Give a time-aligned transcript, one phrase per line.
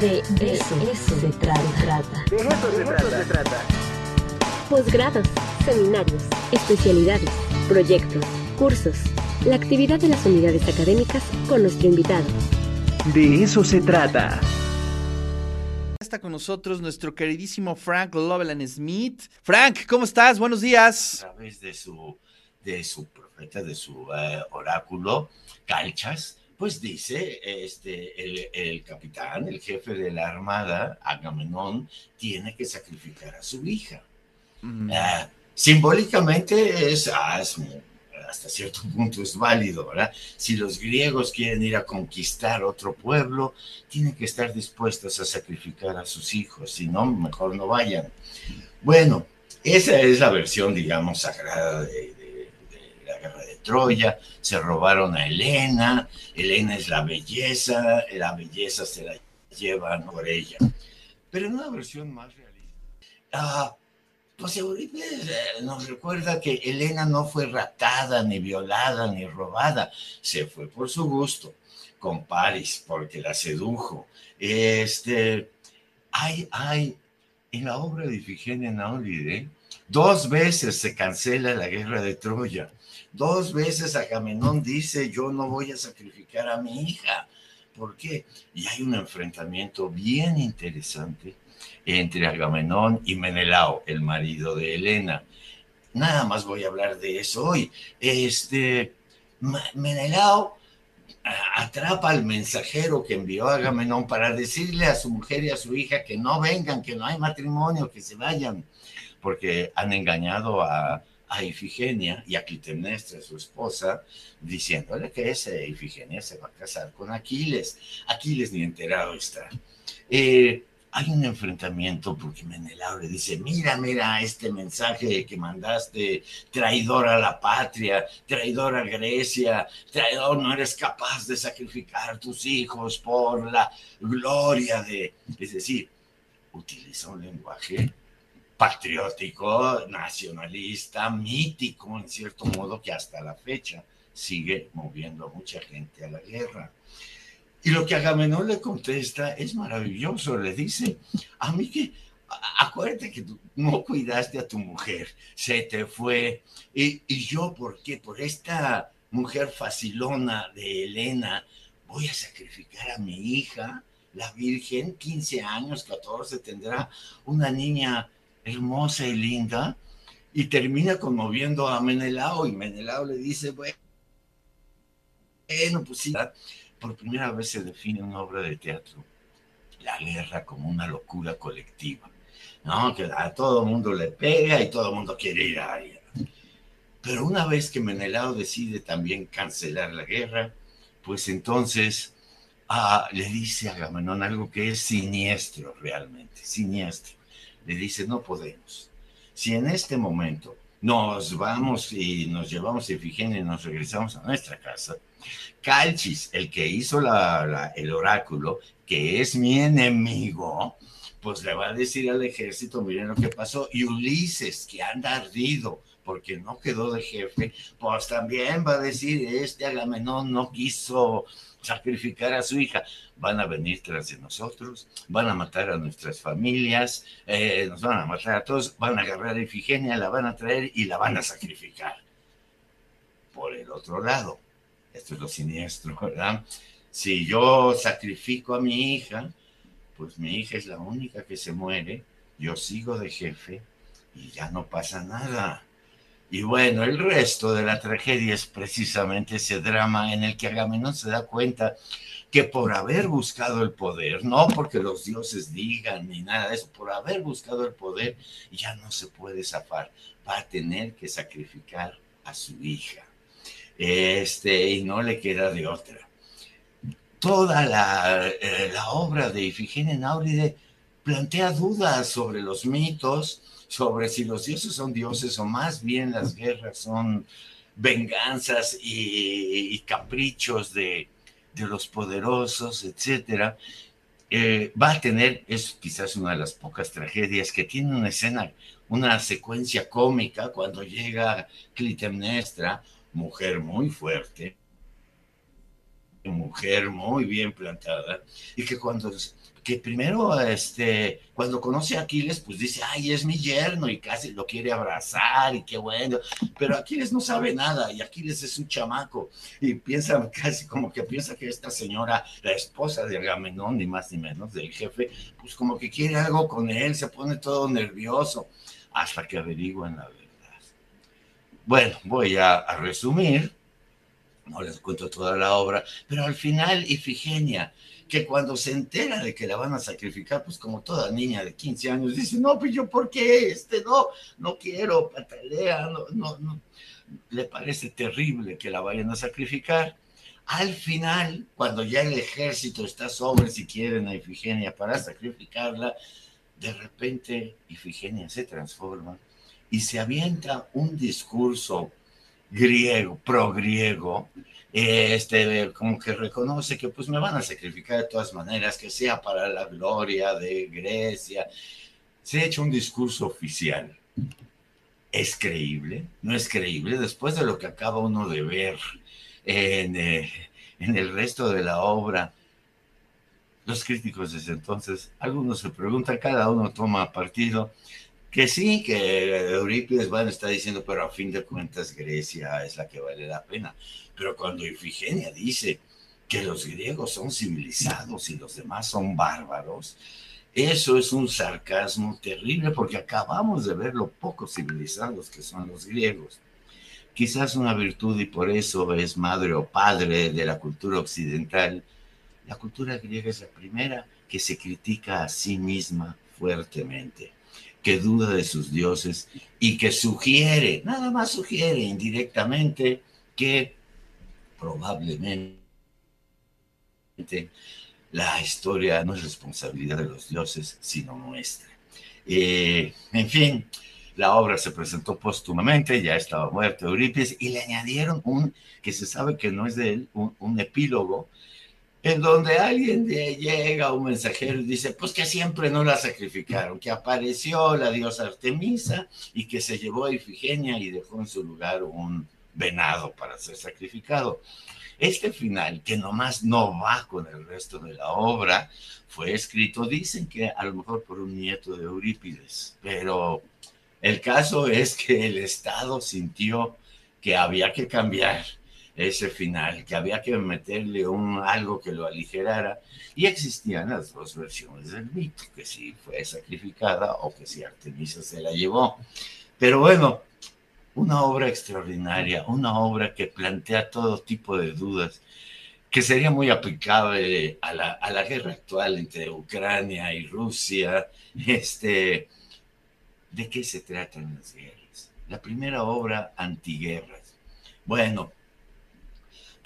[0.00, 2.24] De, eso, se trata.
[2.28, 3.62] De eso se trata.
[4.68, 5.26] Posgrados,
[5.64, 6.22] seminarios,
[6.52, 7.30] especialidades,
[7.66, 8.22] proyectos,
[8.58, 8.98] cursos.
[9.46, 12.26] La actividad de las unidades académicas con nuestro invitado.
[13.14, 14.38] De eso se trata.
[15.98, 19.22] Está con nosotros nuestro queridísimo Frank Loveland Smith.
[19.42, 20.38] Frank, ¿cómo estás?
[20.38, 21.24] Buenos días.
[21.24, 22.18] A través de su,
[22.62, 25.30] de su profeta, de su eh, oráculo,
[25.64, 32.64] Calchas, pues dice, este, el, el, capitán, el jefe de la armada, Agamenón, tiene que
[32.64, 34.02] sacrificar a su hija.
[34.62, 34.90] Mm.
[34.90, 37.56] Uh, simbólicamente es, ah, es,
[38.28, 40.12] hasta cierto punto es válido, ¿verdad?
[40.36, 43.54] Si los griegos quieren ir a conquistar otro pueblo,
[43.88, 48.08] tienen que estar dispuestos a sacrificar a sus hijos, si no, mejor no vayan.
[48.82, 49.26] Bueno,
[49.62, 52.15] esa es la versión, digamos, sagrada de
[53.16, 54.18] la guerra de Troya.
[54.40, 59.16] Se robaron a Helena, Helena es la belleza, la belleza se la
[59.56, 60.58] llevan por ella.
[61.30, 62.74] Pero en una versión más realista.
[63.32, 63.74] Ah,
[64.36, 70.46] pues Eurípides eh, nos recuerda que Helena no fue raptada, ni violada, ni robada, se
[70.46, 71.54] fue por su gusto,
[71.98, 74.06] con Paris, porque la sedujo.
[74.38, 75.50] Este,
[76.12, 76.96] hay, hay,
[77.50, 79.48] en la obra de Ifigenia Naulide,
[79.88, 82.70] dos veces se cancela la guerra de Troya,
[83.12, 87.28] dos veces Agamenón dice, yo no voy a sacrificar a mi hija.
[87.74, 88.24] ¿Por qué?
[88.54, 91.34] Y hay un enfrentamiento bien interesante
[91.84, 95.22] entre Agamenón y Menelao, el marido de Helena.
[95.92, 97.70] Nada más voy a hablar de eso hoy.
[98.00, 98.92] Este,
[99.74, 100.56] Menelao
[101.56, 105.74] atrapa al mensajero que envió a Agamenón para decirle a su mujer y a su
[105.74, 108.64] hija que no vengan, que no hay matrimonio, que se vayan,
[109.20, 114.02] porque han engañado a, a Ifigenia y a Clitemnestra, su esposa,
[114.40, 117.78] diciéndole que ese Ifigenia se va a casar con Aquiles.
[118.06, 119.48] Aquiles ni enterado está.
[120.08, 127.06] Eh, hay un enfrentamiento porque Menelao le dice, mira, mira este mensaje que mandaste, traidor
[127.06, 133.52] a la patria, traidor a Grecia, traidor, no eres capaz de sacrificar tus hijos por
[133.52, 135.12] la gloria de...
[135.38, 135.86] Es decir,
[136.52, 137.92] utiliza un lenguaje
[138.56, 146.04] patriótico, nacionalista, mítico, en cierto modo, que hasta la fecha sigue moviendo a mucha gente
[146.04, 146.72] a la guerra.
[147.62, 150.38] Y lo que Agamenón le contesta es maravilloso.
[150.38, 150.98] Le dice,
[151.38, 151.92] a mí que,
[152.58, 156.42] acuérdate que tú no cuidaste a tu mujer, se te fue.
[156.72, 157.98] Y, y yo, ¿por qué?
[157.98, 161.44] Por esta mujer facilona de Helena,
[161.86, 163.82] voy a sacrificar a mi hija,
[164.14, 166.88] la Virgen, 15 años, 14, tendrá
[167.26, 168.08] una niña
[168.46, 169.76] hermosa y linda,
[170.32, 173.74] y termina conmoviendo a Menelao, y Menelao le dice, bueno,
[175.84, 176.14] pues sí,
[176.78, 179.02] por primera vez se define una obra de teatro,
[179.80, 182.08] la guerra como una locura colectiva,
[182.64, 182.94] ¿no?
[182.94, 186.00] Que a todo mundo le pega y todo el mundo quiere ir a ella.
[187.02, 190.52] Pero una vez que Menelao decide también cancelar la guerra,
[191.02, 192.14] pues entonces
[192.68, 197.15] ah, le dice a Agamenón algo que es siniestro realmente, siniestro.
[197.66, 198.90] Le dice, no podemos.
[199.34, 204.58] Si en este momento nos vamos y nos llevamos Ifigenia y nos regresamos a nuestra
[204.58, 204.96] casa,
[205.60, 210.76] Calchis, el que hizo el oráculo, que es mi enemigo,
[211.20, 215.16] pues le va a decir al ejército, miren lo que pasó, y Ulises, que anda
[215.16, 221.24] ardido porque no quedó de jefe, pues también va a decir, este Agamenón no quiso
[221.66, 222.84] sacrificar a su hija.
[223.16, 228.00] Van a venir tras de nosotros, van a matar a nuestras familias, eh, nos van
[228.00, 230.98] a matar a todos, van a agarrar a Ifigenia, la van a traer y la
[230.98, 231.96] van a sacrificar.
[233.34, 234.38] Por el otro lado,
[234.94, 236.44] esto es lo siniestro, ¿verdad?
[236.90, 239.30] Si yo sacrifico a mi hija,
[239.96, 242.02] pues mi hija es la única que se muere,
[242.38, 243.62] yo sigo de jefe
[244.14, 245.62] y ya no pasa nada.
[246.30, 250.94] Y bueno, el resto de la tragedia es precisamente ese drama en el que Agamenón
[250.94, 251.76] se da cuenta
[252.30, 256.68] que por haber buscado el poder, no porque los dioses digan ni nada de eso,
[256.68, 258.16] por haber buscado el poder,
[258.50, 259.90] ya no se puede zafar,
[260.28, 263.04] va a tener que sacrificar a su hija
[263.78, 266.08] este, y no le queda de otra.
[267.20, 270.54] Toda la, eh, la obra de Ifigenia en
[271.02, 276.34] plantea dudas sobre los mitos, sobre si los dioses son dioses o más bien las
[276.34, 277.26] guerras son
[277.74, 281.08] venganzas y, caprichos de,
[281.54, 283.56] de, los poderosos, etcétera.
[284.30, 288.52] Eh, va a tener, es quizás una de las pocas tragedias que tiene una escena,
[288.88, 292.82] una secuencia cómica cuando llega Clitemnestra
[293.16, 294.56] mujer muy fuerte,
[296.24, 298.20] mujer muy bien plantada
[298.54, 299.10] y que cuando
[299.66, 304.30] que primero, este, cuando conoce a Aquiles, pues dice, ay, es mi yerno y casi
[304.30, 306.20] lo quiere abrazar y qué bueno,
[306.56, 309.28] pero Aquiles no sabe nada y Aquiles es un chamaco
[309.60, 314.12] y piensa casi como que piensa que esta señora, la esposa de Agamenón, ni más
[314.12, 315.10] ni menos, del jefe,
[315.40, 318.46] pues como que quiere algo con él, se pone todo nervioso
[318.92, 320.22] hasta que averiguan la verdad.
[321.64, 323.52] Bueno, voy a, a resumir,
[324.46, 327.72] no les cuento toda la obra, pero al final Ifigenia
[328.08, 331.54] que cuando se entera de que la van a sacrificar, pues como toda niña de
[331.54, 333.48] 15 años, dice, no, pues yo, ¿por qué?
[333.48, 334.06] Este, no,
[334.38, 336.60] no quiero, patalea, no, no, no.
[337.30, 339.96] Le parece terrible que la vayan a sacrificar.
[340.46, 345.94] Al final, cuando ya el ejército está sobre si quieren a Ifigenia para sacrificarla,
[346.60, 349.18] de repente Ifigenia se transforma
[349.68, 351.90] y se avienta un discurso
[352.50, 354.28] griego, pro-griego,
[354.72, 359.20] este, como que reconoce que pues me van a sacrificar de todas maneras, que sea
[359.20, 361.46] para la gloria de Grecia.
[362.22, 363.96] Se ha hecho un discurso oficial.
[365.12, 366.04] ¿Es creíble?
[366.20, 366.98] ¿No es creíble?
[366.98, 368.78] Después de lo que acaba uno de ver
[369.44, 370.30] en, eh,
[370.78, 372.34] en el resto de la obra,
[373.64, 377.72] los críticos desde entonces, algunos se preguntan, cada uno toma partido,
[378.36, 382.86] que sí, que Eurípides van está diciendo, pero a fin de cuentas Grecia es la
[382.86, 383.74] que vale la pena.
[384.14, 385.80] Pero cuando Ifigenia dice
[386.28, 389.96] que los griegos son civilizados y los demás son bárbaros,
[390.52, 395.86] eso es un sarcasmo terrible porque acabamos de ver lo poco civilizados que son los
[395.86, 396.38] griegos.
[397.14, 401.82] Quizás una virtud y por eso es madre o padre de la cultura occidental.
[402.46, 407.32] La cultura griega es la primera que se critica a sí misma fuertemente,
[407.86, 409.28] que duda de sus dioses
[409.60, 413.00] y que sugiere, nada más sugiere indirectamente,
[413.36, 413.76] que
[414.58, 415.60] probablemente
[418.10, 421.68] la historia no es responsabilidad de los dioses, sino nuestra.
[422.26, 423.64] Eh, en fin,
[424.16, 429.06] la obra se presentó póstumamente, ya estaba muerto Eurípides, y le añadieron un, que se
[429.06, 431.28] sabe que no es de él, un, epílogo,
[432.06, 436.92] en donde alguien llega, un mensajero, y dice, pues que siempre no la sacrificaron, que
[436.92, 441.82] apareció la diosa Artemisa y que se llevó a Ifigenia y dejó en su lugar
[441.82, 444.40] un, venado para ser sacrificado.
[445.00, 448.70] Este final, que nomás no va con el resto de la obra,
[449.08, 453.42] fue escrito, dicen que a lo mejor por un nieto de Eurípides, pero
[454.00, 456.76] el caso es que el Estado sintió
[457.20, 458.44] que había que cambiar
[458.96, 462.80] ese final, que había que meterle un algo que lo aligerara,
[463.14, 468.22] y existían las dos versiones del mito, que si fue sacrificada o que si Artemisa
[468.22, 468.98] se la llevó.
[469.58, 470.22] Pero bueno,
[470.94, 475.20] una obra extraordinaria, una obra que plantea todo tipo de dudas,
[475.90, 481.08] que sería muy aplicable a la, a la guerra actual entre Ucrania y Rusia.
[481.46, 482.28] Este,
[483.30, 485.10] ¿De qué se tratan las guerras?
[485.28, 487.34] La primera obra, antiguerras.
[487.84, 488.32] Bueno,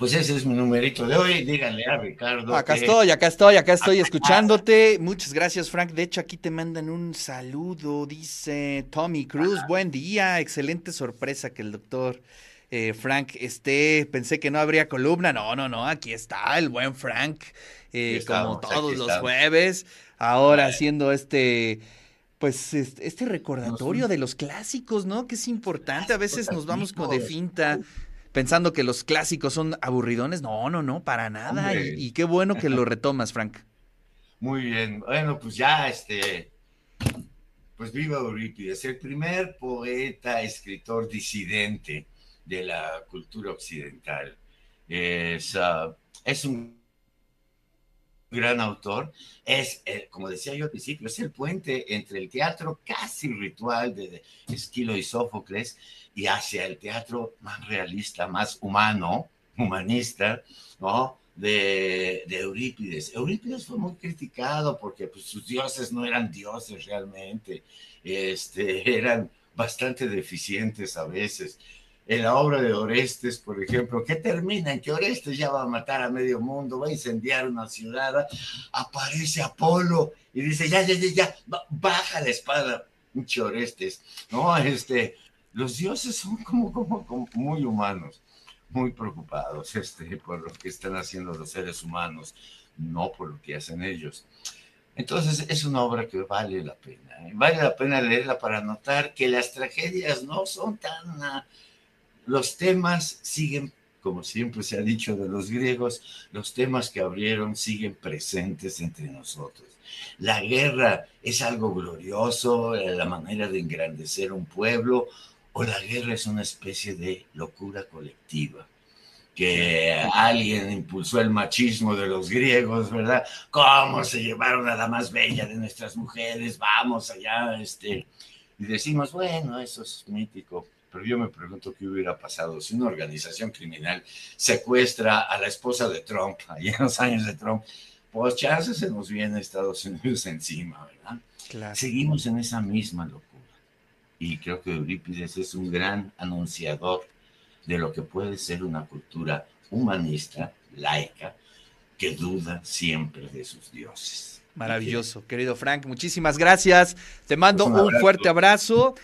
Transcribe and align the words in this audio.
pues 0.00 0.14
ese 0.14 0.34
es 0.34 0.46
mi 0.46 0.54
numerito 0.54 1.06
de 1.06 1.14
hoy. 1.14 1.44
Díganle 1.44 1.84
a 1.84 1.98
Ricardo. 1.98 2.56
Acá 2.56 2.74
estoy, 2.74 3.10
acá 3.10 3.26
estoy, 3.26 3.56
acá 3.56 3.74
estoy 3.74 4.00
escuchándote. 4.00 4.96
Muchas 4.98 5.34
gracias, 5.34 5.68
Frank. 5.68 5.90
De 5.90 6.04
hecho, 6.04 6.22
aquí 6.22 6.38
te 6.38 6.50
mandan 6.50 6.88
un 6.88 7.12
saludo. 7.12 8.06
Dice 8.06 8.86
Tommy 8.88 9.26
Cruz. 9.26 9.60
Buen 9.68 9.90
día. 9.90 10.40
Excelente 10.40 10.92
sorpresa 10.92 11.50
que 11.50 11.60
el 11.60 11.72
doctor 11.72 12.22
eh, 12.70 12.94
Frank 12.94 13.32
esté. 13.38 14.08
Pensé 14.10 14.40
que 14.40 14.50
no 14.50 14.58
habría 14.58 14.88
columna. 14.88 15.34
No, 15.34 15.54
no, 15.54 15.68
no. 15.68 15.86
Aquí 15.86 16.14
está 16.14 16.58
el 16.58 16.70
buen 16.70 16.94
Frank. 16.94 17.42
Eh, 17.92 18.24
como 18.26 18.58
todos 18.58 18.96
los 18.96 19.12
jueves. 19.18 19.84
Ahora 20.16 20.64
haciendo 20.64 21.12
este 21.12 21.80
pues 22.38 22.72
este 22.72 23.26
recordatorio 23.26 24.08
de 24.08 24.16
los 24.16 24.34
clásicos, 24.34 25.04
¿no? 25.04 25.26
Que 25.26 25.34
es 25.34 25.46
importante. 25.46 26.14
A 26.14 26.16
veces 26.16 26.50
nos 26.50 26.64
vamos 26.64 26.94
como 26.94 27.08
de 27.08 27.20
finta 27.20 27.78
pensando 28.32 28.72
que 28.72 28.84
los 28.84 29.04
clásicos 29.04 29.54
son 29.54 29.76
aburridones. 29.82 30.42
No, 30.42 30.70
no, 30.70 30.82
no, 30.82 31.04
para 31.04 31.30
nada. 31.30 31.74
Y, 31.74 32.12
qué 32.12 32.24
bueno 32.24 32.56
que 32.56 32.68
lo 32.68 32.84
retomas, 32.86 33.32
Frank. 33.32 33.58
Muy 34.38 34.62
bien. 34.62 35.00
Bueno, 35.00 35.38
pues 35.38 35.56
ya, 35.56 35.88
este, 35.88 36.50
pues 37.76 37.92
viva 37.92 38.18
Eurípides, 38.18 38.84
el 38.84 38.98
primer 38.98 39.56
poeta, 39.58 40.42
escritor 40.42 41.08
disidente 41.08 42.06
de 42.44 42.64
la 42.64 43.04
cultura 43.08 43.52
occidental. 43.52 44.36
Es, 44.88 45.54
ah, 45.56 45.96
es 46.24 46.44
un 46.44 46.79
gran 48.30 48.60
autor, 48.60 49.12
es, 49.44 49.82
eh, 49.84 50.08
como 50.10 50.28
decía 50.28 50.54
yo 50.54 50.64
al 50.64 50.70
principio, 50.70 51.08
es 51.08 51.18
el 51.18 51.30
puente 51.30 51.94
entre 51.94 52.18
el 52.18 52.28
teatro 52.28 52.80
casi 52.84 53.28
ritual 53.28 53.94
de 53.94 54.22
Esquilo 54.48 54.96
y 54.96 55.02
Sófocles 55.02 55.76
y 56.14 56.26
hacia 56.26 56.66
el 56.66 56.78
teatro 56.78 57.34
más 57.40 57.66
realista, 57.66 58.26
más 58.26 58.58
humano, 58.60 59.28
humanista, 59.56 60.42
¿no? 60.78 61.18
De, 61.34 62.24
Eurípides. 62.28 63.14
Eurípides 63.14 63.66
fue 63.66 63.78
muy 63.78 63.94
criticado 63.94 64.78
porque 64.78 65.06
pues, 65.06 65.24
sus 65.24 65.46
dioses 65.46 65.92
no 65.92 66.04
eran 66.04 66.30
dioses 66.30 66.84
realmente, 66.84 67.62
este, 68.04 68.96
eran 68.98 69.30
bastante 69.54 70.08
deficientes 70.08 70.96
a 70.96 71.04
veces. 71.04 71.58
En 72.10 72.24
la 72.24 72.34
obra 72.34 72.60
de 72.60 72.72
Orestes, 72.72 73.38
por 73.38 73.62
ejemplo, 73.62 74.04
que 74.04 74.16
termina 74.16 74.72
en 74.72 74.80
que 74.80 74.90
Orestes 74.90 75.38
ya 75.38 75.48
va 75.48 75.62
a 75.62 75.68
matar 75.68 76.02
a 76.02 76.10
medio 76.10 76.40
mundo, 76.40 76.80
va 76.80 76.88
a 76.88 76.90
incendiar 76.90 77.46
una 77.46 77.68
ciudad, 77.68 78.26
aparece 78.72 79.40
Apolo 79.40 80.10
y 80.34 80.40
dice, 80.40 80.68
ya, 80.68 80.82
ya, 80.82 80.94
ya, 80.94 81.12
ya, 81.14 81.36
baja 81.68 82.20
la 82.20 82.26
espada, 82.26 82.84
pinche 83.14 83.40
Orestes, 83.40 84.02
¿no? 84.32 84.56
Este, 84.56 85.14
los 85.52 85.76
dioses 85.76 86.16
son 86.16 86.38
como, 86.38 86.72
como, 86.72 87.28
muy 87.34 87.64
humanos, 87.64 88.20
muy 88.70 88.90
preocupados 88.90 89.76
este, 89.76 90.16
por 90.16 90.40
lo 90.40 90.52
que 90.52 90.68
están 90.68 90.96
haciendo 90.96 91.32
los 91.32 91.52
seres 91.52 91.80
humanos, 91.84 92.34
no 92.76 93.12
por 93.12 93.30
lo 93.30 93.40
que 93.40 93.54
hacen 93.54 93.84
ellos. 93.84 94.24
Entonces 94.96 95.46
es 95.48 95.64
una 95.64 95.82
obra 95.82 96.08
que 96.08 96.22
vale 96.22 96.64
la 96.64 96.74
pena. 96.74 97.28
¿eh? 97.28 97.30
Vale 97.34 97.58
la 97.58 97.76
pena 97.76 98.02
leerla 98.02 98.36
para 98.36 98.60
notar 98.62 99.14
que 99.14 99.28
las 99.28 99.52
tragedias 99.52 100.24
no 100.24 100.44
son 100.44 100.76
tan... 100.76 101.22
Ah, 101.22 101.46
los 102.30 102.56
temas 102.56 103.18
siguen 103.22 103.72
como 104.02 104.24
siempre 104.24 104.62
se 104.62 104.78
ha 104.78 104.82
dicho 104.82 105.14
de 105.14 105.28
los 105.28 105.50
griegos, 105.50 106.28
los 106.32 106.54
temas 106.54 106.88
que 106.88 107.00
abrieron 107.00 107.54
siguen 107.54 107.94
presentes 107.94 108.80
entre 108.80 109.08
nosotros. 109.08 109.68
La 110.18 110.40
guerra 110.40 111.04
es 111.22 111.42
algo 111.42 111.74
glorioso, 111.74 112.74
eh, 112.74 112.94
la 112.94 113.04
manera 113.04 113.46
de 113.48 113.58
engrandecer 113.58 114.32
un 114.32 114.46
pueblo, 114.46 115.08
o 115.52 115.64
la 115.64 115.78
guerra 115.80 116.14
es 116.14 116.26
una 116.26 116.40
especie 116.40 116.94
de 116.94 117.26
locura 117.34 117.84
colectiva 117.84 118.66
que 119.34 119.94
alguien 120.12 120.70
impulsó 120.70 121.20
el 121.20 121.30
machismo 121.30 121.94
de 121.94 122.06
los 122.06 122.30
griegos, 122.30 122.90
¿verdad? 122.90 123.24
¿Cómo 123.50 124.02
se 124.04 124.22
llevaron 124.22 124.68
a 124.68 124.76
la 124.76 124.88
más 124.88 125.12
bella 125.12 125.46
de 125.46 125.56
nuestras 125.56 125.96
mujeres? 125.96 126.58
Vamos 126.58 127.10
allá, 127.10 127.60
este. 127.60 128.06
Y 128.58 128.64
decimos, 128.64 129.12
bueno, 129.12 129.58
eso 129.58 129.82
es 129.82 130.04
mítico. 130.08 130.66
Pero 130.90 131.04
yo 131.04 131.18
me 131.18 131.28
pregunto 131.28 131.74
qué 131.78 131.86
hubiera 131.86 132.18
pasado 132.18 132.60
si 132.60 132.74
una 132.74 132.86
organización 132.86 133.50
criminal 133.50 134.02
secuestra 134.36 135.20
a 135.20 135.38
la 135.38 135.46
esposa 135.46 135.88
de 135.88 136.00
Trump, 136.00 136.38
allá 136.48 136.74
en 136.76 136.84
los 136.84 137.00
años 137.00 137.26
de 137.26 137.34
Trump. 137.34 137.62
Pues 138.10 138.34
chances 138.34 138.76
se 138.76 138.90
nos 138.90 139.08
viene 139.08 139.40
Estados 139.40 139.84
Unidos 139.84 140.26
encima, 140.26 140.86
¿verdad? 140.86 141.74
Seguimos 141.74 142.26
en 142.26 142.38
esa 142.38 142.60
misma 142.60 143.04
locura. 143.04 143.26
Y 144.18 144.38
creo 144.38 144.60
que 144.60 144.74
Eurípides 144.74 145.36
es 145.36 145.54
un 145.54 145.70
gran 145.70 146.12
anunciador 146.18 147.06
de 147.66 147.78
lo 147.78 147.92
que 147.92 148.02
puede 148.02 148.36
ser 148.36 148.62
una 148.62 148.84
cultura 148.84 149.46
humanista, 149.70 150.52
laica, 150.76 151.34
que 151.96 152.14
duda 152.14 152.60
siempre 152.64 153.28
de 153.28 153.44
sus 153.44 153.70
dioses. 153.72 154.40
Maravilloso, 154.54 155.26
querido 155.26 155.54
Frank, 155.54 155.86
muchísimas 155.86 156.36
gracias. 156.36 156.96
Te 157.26 157.36
mando 157.36 157.66
un, 157.66 157.90
fuerte 158.00 158.28
abrazo 158.28 158.94